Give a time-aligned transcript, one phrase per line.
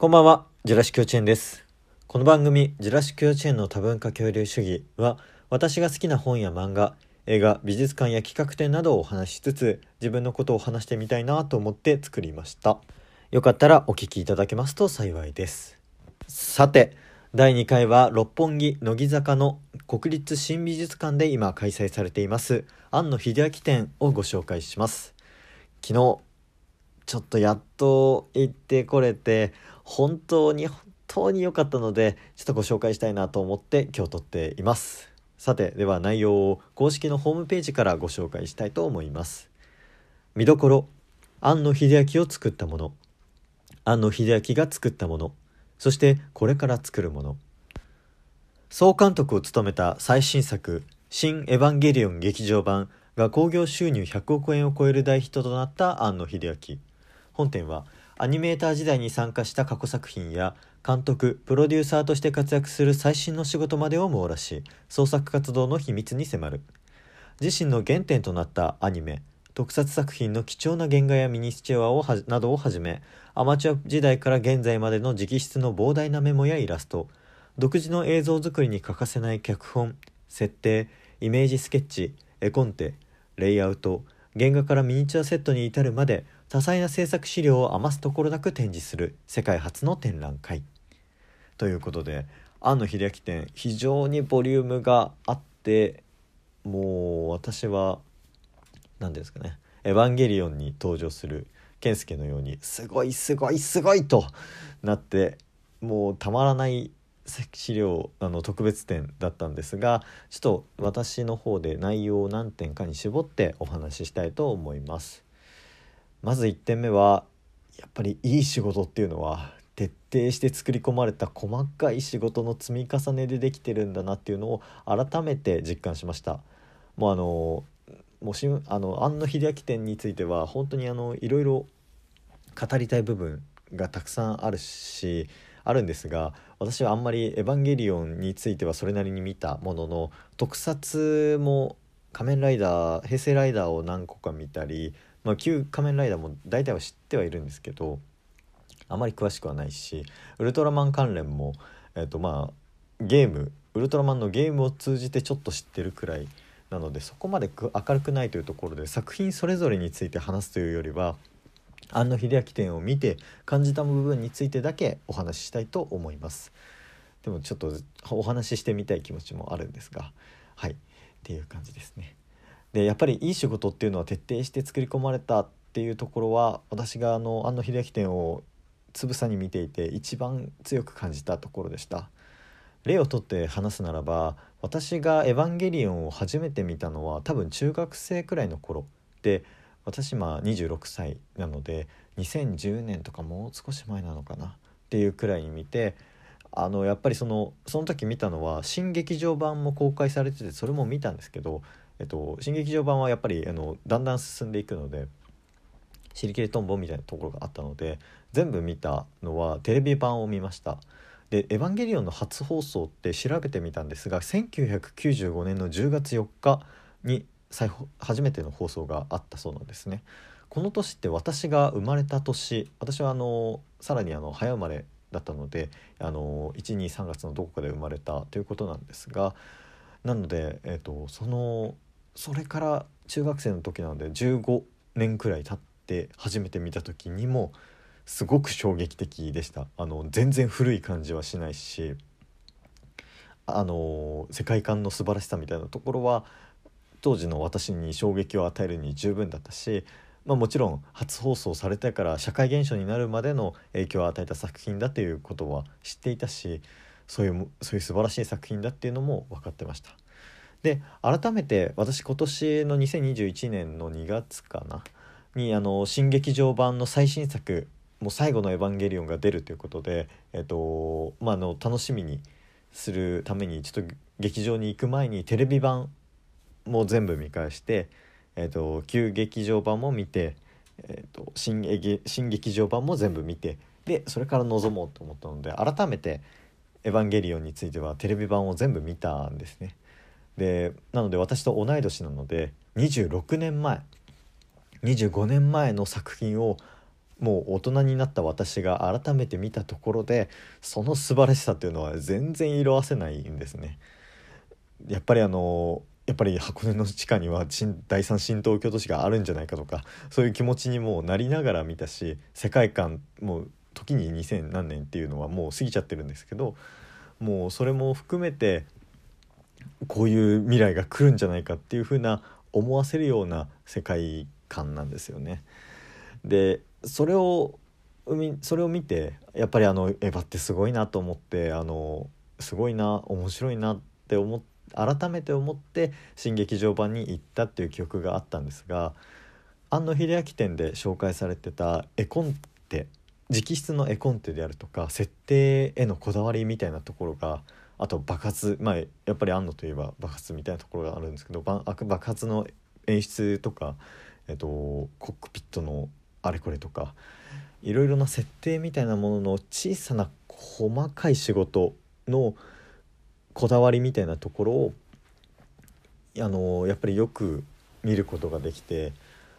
[0.00, 1.66] こんばんは、ジュラシック幼稚園です。
[2.06, 5.18] この番組、ジュラシック幼稚園の多文化共有主義は、
[5.50, 6.94] 私が好きな本や漫画、
[7.26, 12.78] 映画、美術館や企画展などをお話ししつつ、自分のことを話してみたいなと思って作りました。
[13.30, 15.76] よかったらお聞きいただけますと幸いです。
[16.28, 16.96] さて、
[17.34, 25.14] 第2回は六本木乃木坂の国立新美術館で今開催されています、庵野秀明展をご紹介します。
[25.82, 26.20] 昨日、
[27.10, 29.52] ちょっとやっと行ってこれて
[29.82, 30.78] 本当に本
[31.08, 35.10] 当に良かったのでちょっとご紹介したいなと思って今日撮っています。
[35.36, 39.50] さてでは内容を公式のホームページからご紹介したいと思います。
[40.36, 40.86] 見どころ
[41.40, 42.92] 庵野秀明を作ったもの。
[43.84, 45.32] 庵野秀明が作ったもの。
[45.80, 47.36] そしてこれから作るもの。
[48.68, 52.88] 総監督を務めた最新作「新エヴァンゲリオン劇場版」
[53.18, 56.89] が興行収入100億円を超える大ヒットとなった庵野秀明。
[57.40, 57.86] 本展は
[58.18, 60.54] アニメーター時代に参加した過去作品や
[60.86, 66.60] 監督プロデューサーとして活躍する最新の仕事までを網羅し創作活動の秘密に迫る。
[67.40, 69.22] 自身の原点となったアニメ
[69.54, 73.00] 特撮作品の貴重な原画やミニスチュアをなどをはじめ
[73.34, 77.08] アマチュア時代から現在までの直筆の膨大なメモやイラスト
[77.56, 79.96] 独自の映像作りに欠かせない脚本
[80.28, 80.88] 設定
[81.22, 82.94] イメージスケッチ絵コンテ
[83.36, 84.04] レイアウト
[84.38, 90.62] 原画からミニチュアセットに至るまで多彩な制作資料を余すところなく展示する世界初の展覧会。
[91.58, 92.26] ということで
[92.60, 96.02] 庵野秀明展非常にボリュームがあって
[96.64, 97.98] もう私は
[98.98, 101.46] 何ですかね「エヴァンゲリオン」に登場する
[101.80, 104.24] 健介のようにすごいすごいすごいと
[104.82, 105.38] なって
[105.80, 106.90] もうたまらない
[107.52, 115.24] 資料あの特別展だったんですがちょっと私の方で内容を何点かに絞ってお話ししたいと思います。
[116.22, 117.24] まず1点目は
[117.78, 126.40] やっぱりいい仕事っていうのは徹底して作り込まれた細かい仕事の積み重ねでできてるんだなっていうのを改めて実感しました。
[126.96, 127.64] もうあの
[128.20, 131.66] もうしあの庵野秀明展については本当にあのいろいろ
[132.60, 133.42] 語りたい部分
[133.74, 135.28] がたくさんあるし
[135.64, 141.78] あるんですが私はあんまり「エヴァンゲリオン」についてはそれなりに見たものの特撮も
[142.12, 144.94] 「仮面ライダー」平成ライダーを何個か見たり、
[145.24, 147.98] まあ、旧仮面ライダーも大体は知ってはいるんですけど
[148.88, 150.04] あまり詳しくはないし
[150.38, 151.54] ウルトラマン関連も、
[151.94, 156.28] えーとまあ、ゲームウルトラマンのゲームを通じてちょっと知ってるくらい
[156.68, 161.16] なのでそこまで明るくないというところで作品それぞれについて話すというよりは
[161.92, 166.52] 庵野秀明展を見て感じた部分についてだけお話ししたいと思います。
[167.22, 167.72] でもちょっと
[168.10, 170.12] お話ししてみたい気持ちもあるんですが。
[170.56, 170.72] はい。
[170.72, 170.76] っ
[171.22, 172.16] ていう感じですね。
[172.72, 178.42] でやっぱりいい仕事っていうのは徹底して作り込まれたっていうところは私があの庵野秀明展を
[178.92, 182.08] つぶさに見ていて一番強く感じたところでした。
[182.84, 188.86] 例をとって話すならば私が「エヴァンゲリオン」を初めて見たのは多分中学生くらいの頃
[189.22, 189.44] で
[189.84, 194.50] 私今26歳なので2010年とかもう少し前なのかなっ
[194.90, 195.94] ていうくらいに見て
[196.52, 201.62] あのやっぱりそのその時見たのは新劇場版も公開されててそれも見たんですけど、
[201.98, 205.06] えっと、新劇場版はやっぱりあのだんだん進んでいくので
[206.12, 207.98] 尻切れトンボみたいなところがあったので
[208.32, 210.78] 全部見たのはテレビ版を見ました。
[211.30, 216.60] で「エヴァンゲリオン」の初放送って調べてみたんですが1995年の10月4日
[217.04, 220.02] に最初めての放送があったそうなんですね。
[220.48, 229.34] この年って私が生まれた年私はあのさらにあの早生まれだったので123月のどこかで生まれたということなんですが
[230.04, 231.74] なので、えーと、その
[232.16, 234.62] それから中学生の時なので15
[234.96, 237.52] 年くらい経って初めて見た時にも
[238.04, 241.94] すごく衝撃的でしたあの全然古い感じはしないし
[243.46, 246.24] あの世界観の素晴らしさみたいなところは
[247.00, 249.84] 当時の私に衝撃を与えるに十分だったし、
[250.26, 256.60] まあ、もちろん初放送されてから社会現象になるまでの影響を与えた作品だということは知っていたし
[257.06, 259.90] そういうそういう素晴らしい作品だっていうのも分かってました。
[260.62, 264.84] で改めて私今年の2021年の2月かな
[265.34, 267.66] にあの新劇場版の最新作
[268.00, 272.20] もう最後の「エヴァンゲリオン」が出るということで、えっとまあ、の楽しみに
[272.72, 275.90] するためにちょっと劇場に行く前にテレビ版
[276.70, 277.88] も全部見返して、
[278.36, 280.36] えっと、旧劇場版も見て、
[280.88, 281.62] えっと、新
[282.06, 286.20] 新劇場版も全部見てでそれから臨もうと思ったので改めて
[286.84, 289.74] 「エヴァンゲリオン」についてはテレビ版を全部見たんですね。
[290.36, 293.82] でなので私と同い年なので26年前
[294.82, 296.56] 25年前の作品を
[297.18, 300.30] もう大人になった私が改めて見たところで
[300.62, 303.78] その素晴らしさっていうのは全然色あせないんですね。
[304.88, 307.46] やっぱりあのやっぱり箱根の地下には
[307.86, 316.56] 第三新東京都市があるんじゃないかとかそういう気持ちにもなりながら見たし世界観もう時に2000何年っていうのはもう過ぎちゃってるんですけど
[317.20, 318.66] もうそれも含めて
[319.86, 322.22] こういう未来が来るんじゃないかっていう風な
[322.52, 325.44] 思わせるような世界観なんですよね。
[326.24, 327.56] でそれを
[328.42, 332.10] それを見てやっぱりあのエヴァってすごいなと思ってあの
[332.40, 338.92] すごいな面白いなって思って改めて思って新劇場版に行ったっていう記憶があったんですが
[339.70, 342.34] 庵野秀明展で紹介されてた絵コン
[342.68, 342.86] テ
[343.30, 347.42] 直筆の絵コンテであるとか設定へのこだわりみたいなところが
[347.78, 352.46] あと爆発まあやっぱり庵野といえば爆発みたいなところがあるんですけど爆発の
[352.86, 353.76] 演出とか、
[354.28, 355.88] えっと、コックピットの
[356.22, 356.94] あれこれとか
[357.62, 361.74] いろいろな設定みたいなものの小さな細かい仕事
[362.08, 362.34] の
[363.34, 364.74] こだわりみたいなところを
[366.18, 367.44] あのやっぱりよく
[367.82, 368.92] 見ることができて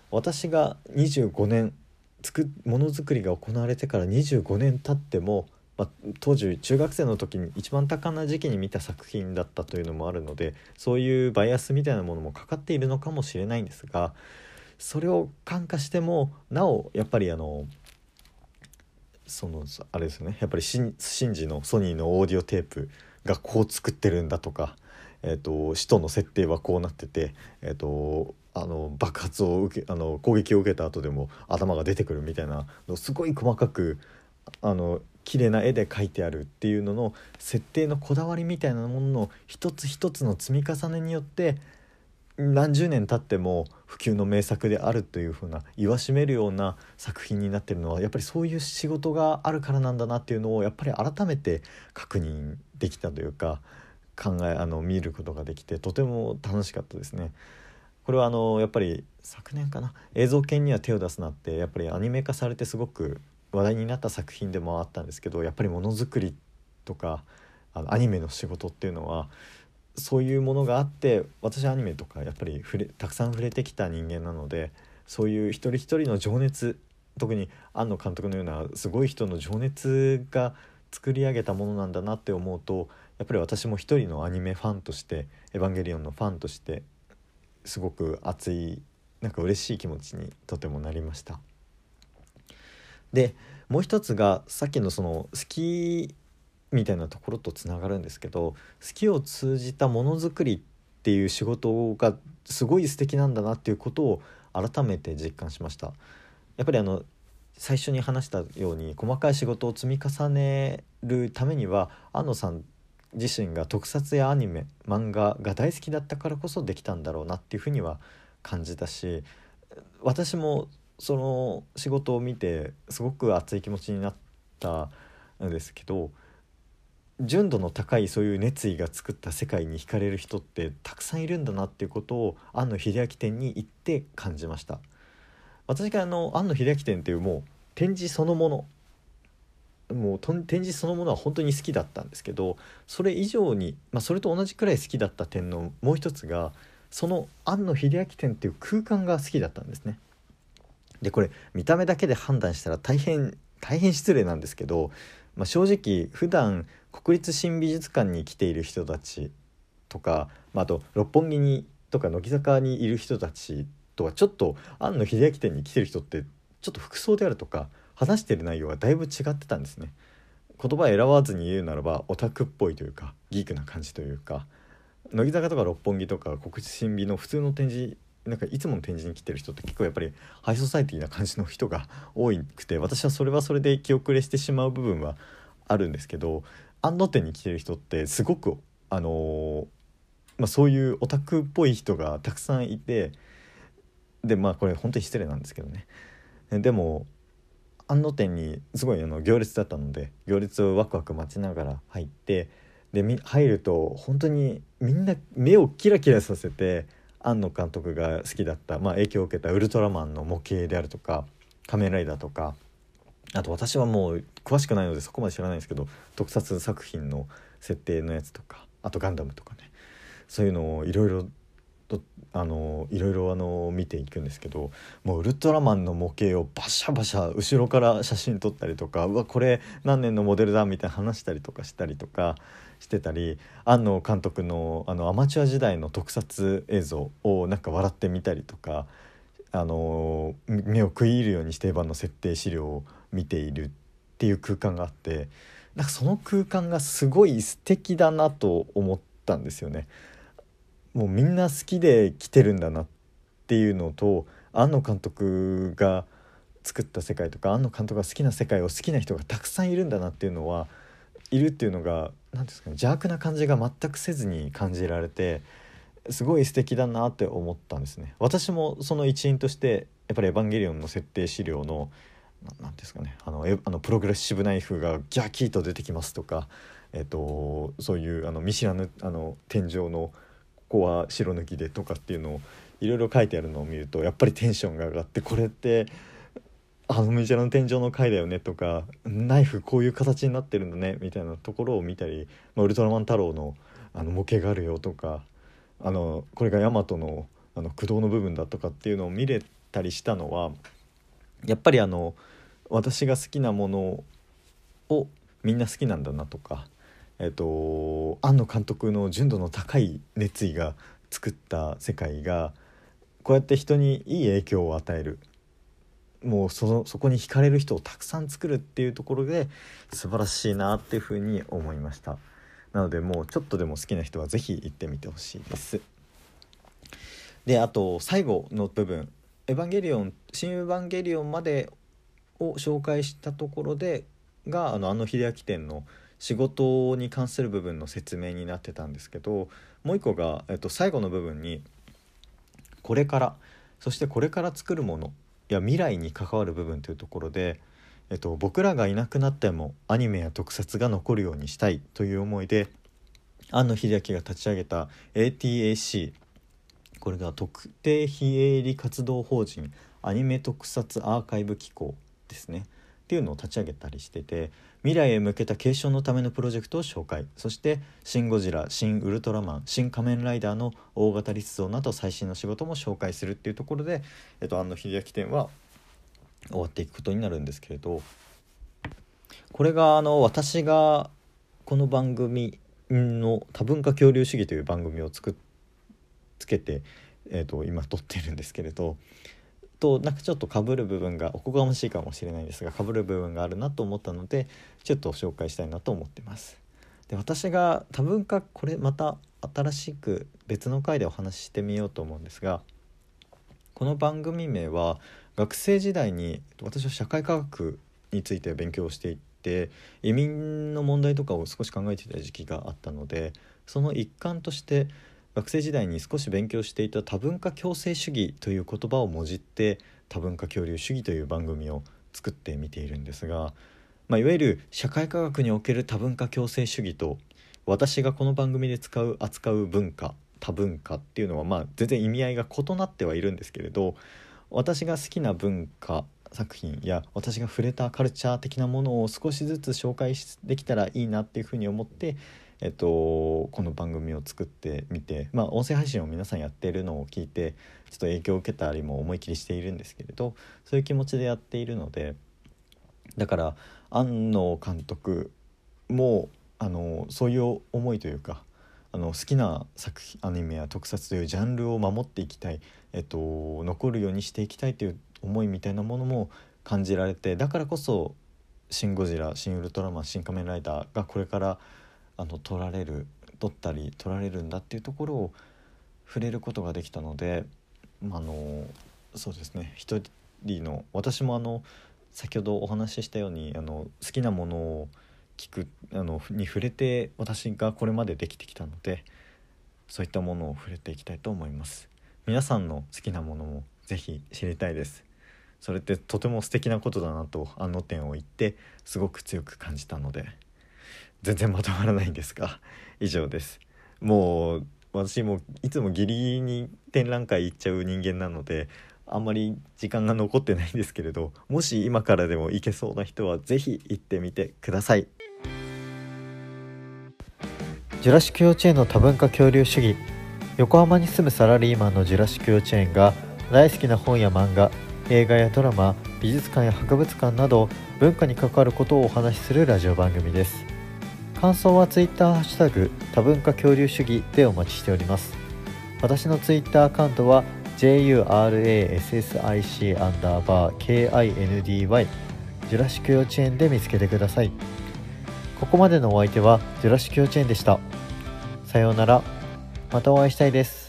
[0.09, 1.73] 私が25年
[2.21, 5.47] つくものづくりが行われてから25年経っても、
[5.77, 5.89] まあ、
[6.19, 14.13] 当時中学生の時に一番多感な時期に見た作品だったというのもあるのでそういうバイアスみたいなものもかかっているのかもしれないんですが
[14.77, 17.65] それを感化してもなおやっぱりあの
[19.27, 20.94] そのあれですねやっぱりシン
[21.33, 22.89] ジのソニーのオーディオテープ
[23.25, 24.75] がこう作ってるんだとか、
[25.23, 33.97] えーと、使徒の設定はこうなってて、えーと、あの爆発を受けあの攻撃を受けた後でも頭が出てくるみたいなのすごい細かく
[34.62, 41.57] あの綺麗な絵で描いてあるっていうのの設定のこだわりみたいなものの一つ一つの積み重ねによって
[42.41, 51.61] 何十年経っても普及の名作であるというふうな言わしめるような作品になってるのはやっぱりそういう仕事があるからなんだなっていうのをやっぱり改めて
[51.93, 53.61] 確認できたというか
[54.15, 57.31] 考えあの見ることができてとても楽しかったですね。
[58.03, 63.21] これはあのやっぱり昨年かな映像犬には手を出すなってやっぱりアニメ化されてすごく
[63.51, 66.33] 話題になった作品でもあったんですけどやっぱりものづくり
[66.83, 67.23] とか
[67.73, 69.29] あのアニメの仕事っていうのは
[69.95, 74.71] そういうものがあって私アニメとかやっぱり触れたくさん触れてきた人間なので
[75.05, 76.79] そういう一人一人の情熱
[77.19, 80.53] 特に庵野監督のようなすごい人の情熱が
[80.91, 86.83] 作り上げたものなんだなって思うとやっぱり私も一人のアニメファンとして「エヴァンゲリオン」のファンとして
[87.65, 88.81] すごく熱い
[89.21, 91.39] なんか嬉しい気持ちにとてもなりました。
[93.13, 93.35] で
[93.69, 96.15] もう一つがさっきのその好き
[96.71, 98.56] みたいなところとつながるんですけど好
[98.94, 100.59] きを通じたものづくりっ
[101.03, 102.15] ていう仕事が
[102.45, 104.21] すごい素敵なんだなっていうことを
[104.53, 105.94] 改めて実感しました。
[106.57, 107.03] やっぱりあの
[107.57, 112.63] 最初に話したように細かい仕事を積み重ねるためには安野さん
[113.13, 118.00] 自身が特撮やアニメ漫画が大好きだったからこそできたんだろうなっていうふうには
[118.41, 119.23] 感じたし
[120.01, 124.13] 私もその仕事を見てすごく熱い気持ちになっ
[124.59, 124.89] た
[125.44, 126.09] んですけど
[127.21, 134.79] 純度の高いそういう熱意が作った世界に惹かれる人ってたくさんいるんだなっていうことを庵野秀明展に行って感じました。
[135.68, 137.44] 私があの庵野秀明展っていうもう
[137.75, 138.65] 展示そのもの
[139.94, 146.54] もう展示そのものは本当に好きだったんですけどそれ以上に、まあ、それと同じくらい好きだった点のもう一つが
[146.90, 149.97] その庵野秀明展っていう空間が好きだったんですね。
[151.01, 154.92] でこれ見た目だけで判断したら大変大変失礼なんですけど、
[155.35, 159.31] まあ、正直普段国立新美術館に来ている人たち
[159.90, 166.24] とか、まあ、あと六本木にとか乃木坂にいる人たちとはちょっと庵野秀明店に来てる人って
[166.62, 169.92] ちょっと服装であるとか話してる内容がだいぶ違ってたんですね。
[170.62, 174.45] 言葉選ばずに言うならばオタクっぽいというかギークな感じというか
[175.12, 185.16] 乃木坂とか六本木とか国立新美の普通の展示なんかいつもの展示に来てる人って結構やっぱりハイソサイティな感じの人が多くて私はそれはそれで気遅れしてしまう部分は
[185.68, 186.44] あるんですけど
[186.81, 188.57] 安野店に来てる人ってすごく
[188.90, 189.66] あのー、
[190.38, 193.11] まあ、そういうオタクっぽい人がたくさんいて
[194.23, 195.88] でまあこれ本当に失礼なんですけどね。
[196.52, 197.06] でも
[197.88, 202.50] 安野店にすごいあの行列だったので行列をワクワク待ちながら入って
[202.94, 206.85] で入ると本当にみんな目をキラキラさせて
[207.19, 211.26] 庵野監督が好きだった、まあ、影響を受けたウルトラマンの模型であるとか
[211.68, 212.56] 仮面ライダーとか
[213.33, 217.28] あと私はもう詳しくないのでそこまで知らないんですけど特撮作品の
[217.59, 219.71] 設定のやつとかあとガンダムとかね。
[220.31, 221.28] そういうのをいろいろ
[221.90, 224.71] とあのいろいろあの見ていくんですけど
[225.04, 232.35] もうウルトラマンの模型をバシャバシャ後ろから写真撮ったりとかうわこれ何年のモデルだみたいな話したりとかしたりとか
[232.80, 238.85] してたり庵野監督のあのアマチュア時代の特撮映像をなんか笑ってみたりとか
[239.52, 243.69] あの目を食い入るようにしてエヴァの設定資料を見ているっ
[244.18, 245.27] ていう空間があって
[245.75, 249.87] なんかその空間がすごい素敵だなと思ったんですよね。
[250.94, 252.85] もうみんな好きで来てるんだなっ
[253.47, 256.03] ていうのと庵野監督が
[256.63, 260.68] 作った世界とか庵野監督が好きな世界を好きな人がたくさんいるんだなっていうのは
[261.31, 265.41] いるっていうのが何ですかね邪悪な感じが全くせずに感じられて
[266.09, 268.15] すごい素敵だなって思ったんですね。
[268.19, 271.89] 私もその一員としてやっぱり「エヴァンゲリオン」の設定資料の
[272.60, 273.16] 何ですかね。
[273.26, 276.48] あのえあのプログレッシブナイフがギャキーと出てきますとか、
[276.94, 280.12] えっと、そういうあの見知らぬあの天井の
[280.69, 282.42] ここは白抜きでとかっていうのを
[282.80, 285.86] いろいろ書いてあるのを見るとやっぱりテンションが上がってこれって
[286.88, 293.56] あの道の天井の回だよねとかナイフこういう形になってるんだねみたいなところを見たり、まあ、ウルトラマン太郎の
[293.94, 295.21] あの模型があるよとか
[295.81, 299.44] あのこれがヤマトのあの駆動の部分だとかっていうのを見れ
[299.74, 300.52] たりしたのは
[301.45, 302.14] やっぱりあの
[302.69, 304.04] 私が好きなもの
[304.90, 305.07] を
[305.44, 306.66] みんな好きなんだなとか
[307.21, 310.74] えっと、庵野監督の純度の高い熱意が
[311.12, 312.52] 作った世界が
[313.21, 315.19] こうやって人にいい影響を与える。
[316.24, 319.48] もうそのそこに惹かれる人をたくさん作るっていうところで
[319.94, 322.18] 素晴らしいなっていうふうに思いました。
[322.74, 325.80] なのでもうちょっとでも好きな人は是非行ってみてほしいです。
[327.45, 329.12] であと最後の部分
[329.51, 331.69] 「エヴァンゲリオン」「新エヴァンゲリオン」まで
[332.39, 334.05] を紹介したところで
[334.47, 335.85] があのあの秀明店の
[336.21, 339.49] 「仕事に関する部分の説明になってたんですけど
[339.83, 341.63] もう一個が、えっと、最後の部分に
[342.83, 343.35] これから
[343.79, 345.11] そしてこれから作るもの
[345.49, 347.59] や未来に関わる部分というところで、
[348.11, 352.67] えっと、僕らがいなくなってもアニメや特撮が残るようにしたいという思いで
[353.49, 356.13] 庵野秀明が立ち上げた ATAC
[357.01, 361.95] これが特定非営利活動法人アニメ特撮アーカイブ機構
[362.27, 362.59] ですね。
[362.59, 362.63] っ
[363.11, 364.51] ていうのを立ち上げたりしてて
[364.83, 367.25] 未来へ向けた継承のためのプロジェクトを紹介。
[367.35, 374.03] そして「シン・ゴジラ」「シン・ウルトラマン」「シン・仮面ライダー」の大型立像など最新の仕事も紹介するっていうところで、
[374.39, 375.49] えっと、庵野秀明展は
[376.49, 378.01] 終わっていくことになるんですけれど
[379.51, 381.09] これがあの私が
[381.65, 385.50] この番組の多文化恐竜主義という番組を作って
[386.42, 386.81] つけて、
[387.30, 388.98] えーと今撮ってるんですけれど
[389.81, 394.48] となんかちょっとかぶる部分がおこがましいかもしれないんですがかぶる部分があるなと思ったので
[394.83, 396.57] ちょっと紹介したいなと思ってます。
[397.10, 399.18] で私が多文化これまた
[399.54, 402.62] 新しく別の回でお話ししてみようと思うんですが
[403.74, 405.00] この番組名は
[405.36, 407.80] 学生時代に私は社会科学
[408.14, 409.71] について勉強していて
[410.04, 413.33] 移民の問題とかを少し考えていた時期があったので
[413.66, 414.88] その一環として
[415.33, 419.78] 学生時代に少し勉強していた多文化共生主義という言葉をもじって
[420.09, 423.54] 多文化恐竜主義という番組を作ってみているんですが、
[424.09, 427.18] まあ、いわゆる社会科学における多文化共生主義と
[427.66, 433.95] 私がこの番組で使う扱う文化多文化っていうのはまあ全然意味合いが異なってはいるんですけれど
[434.50, 442.18] 私が好きな文化作品や私が触れたカルチャー的なものを少しずつ紹介できたらいいなっていうふうに思って
[442.61, 442.85] えっと、
[443.51, 447.56] この番組を作ってみて、まあ、音声配信を皆さんやっているのを聞いて
[447.89, 452.13] ちょっと影響を受けたりも思い切りしているんですけれどそういう気持ちでやっているので
[453.18, 453.56] だから
[453.89, 455.31] 庵野監督
[455.89, 458.44] もあのそういう思いというか
[458.91, 462.59] あの好きな作品アニメや特撮というジャンルを守っていきたい、
[462.94, 463.18] えっと、
[463.63, 466.30] 残るようにしていきたいという思いみたいなものも
[466.63, 468.13] 感じられてだからこそ
[468.69, 471.57] 「シン・ゴジラ」「シン・ウルトラマン」「シン・仮面ライダー」がこれから
[472.21, 473.07] あの取られる
[473.40, 475.31] 取ったり取られるんだっていうところを
[476.06, 477.45] 触れることができたので、
[478.06, 478.66] まあの
[479.16, 479.73] そうですね。
[479.75, 480.01] 一
[480.44, 481.63] 人の私もあの
[482.11, 484.87] 先ほどお話ししたようにあの好きなものを
[485.37, 489.04] 聞くあのに触れて私がこれまでできてきたので
[489.87, 491.90] そういったものを触れていきたいと思います。
[492.28, 495.04] 皆さんの好きなものもぜひ知りたいです。
[495.59, 500.25] それってとても素敵なことだなとあの点を言ってすごく強く感じたので。
[501.21, 502.59] 全然まとまらないんですが
[502.99, 503.59] 以上です。
[503.99, 508.68] もう私もいつもギリギリに展覧会行っちゃう人間なので
[509.06, 515.08] あんまり時間が残ってないんですけれどもし今からでも行けそうな人は是非行ってみてください。
[518.01, 519.95] ジュラシック幼稚園の多文化恐竜主義。
[520.58, 523.13] 横浜に住むサラリーマンのジュラシック幼稚園が
[523.51, 524.71] 大好きな本や漫画
[525.10, 530.70] 映画やドラマ美術館や博物館など文化に関わることをお話しするラジオ番組です。
[531.41, 535.36] 感想は Twitter ハッシュタグ多文化恐竜主義でお待ちしております。
[536.00, 537.43] 私の Twitter アカウントは
[537.80, 538.21] JURASSIC
[540.04, 542.08] アンダーバー KINDY
[542.69, 544.52] ジュラシック幼稚園で見つけてください。
[545.60, 547.80] ここまでのお相手はジュラシック幼稚園でした。
[548.65, 549.24] さようなら。
[549.91, 550.81] またお会いしたいです。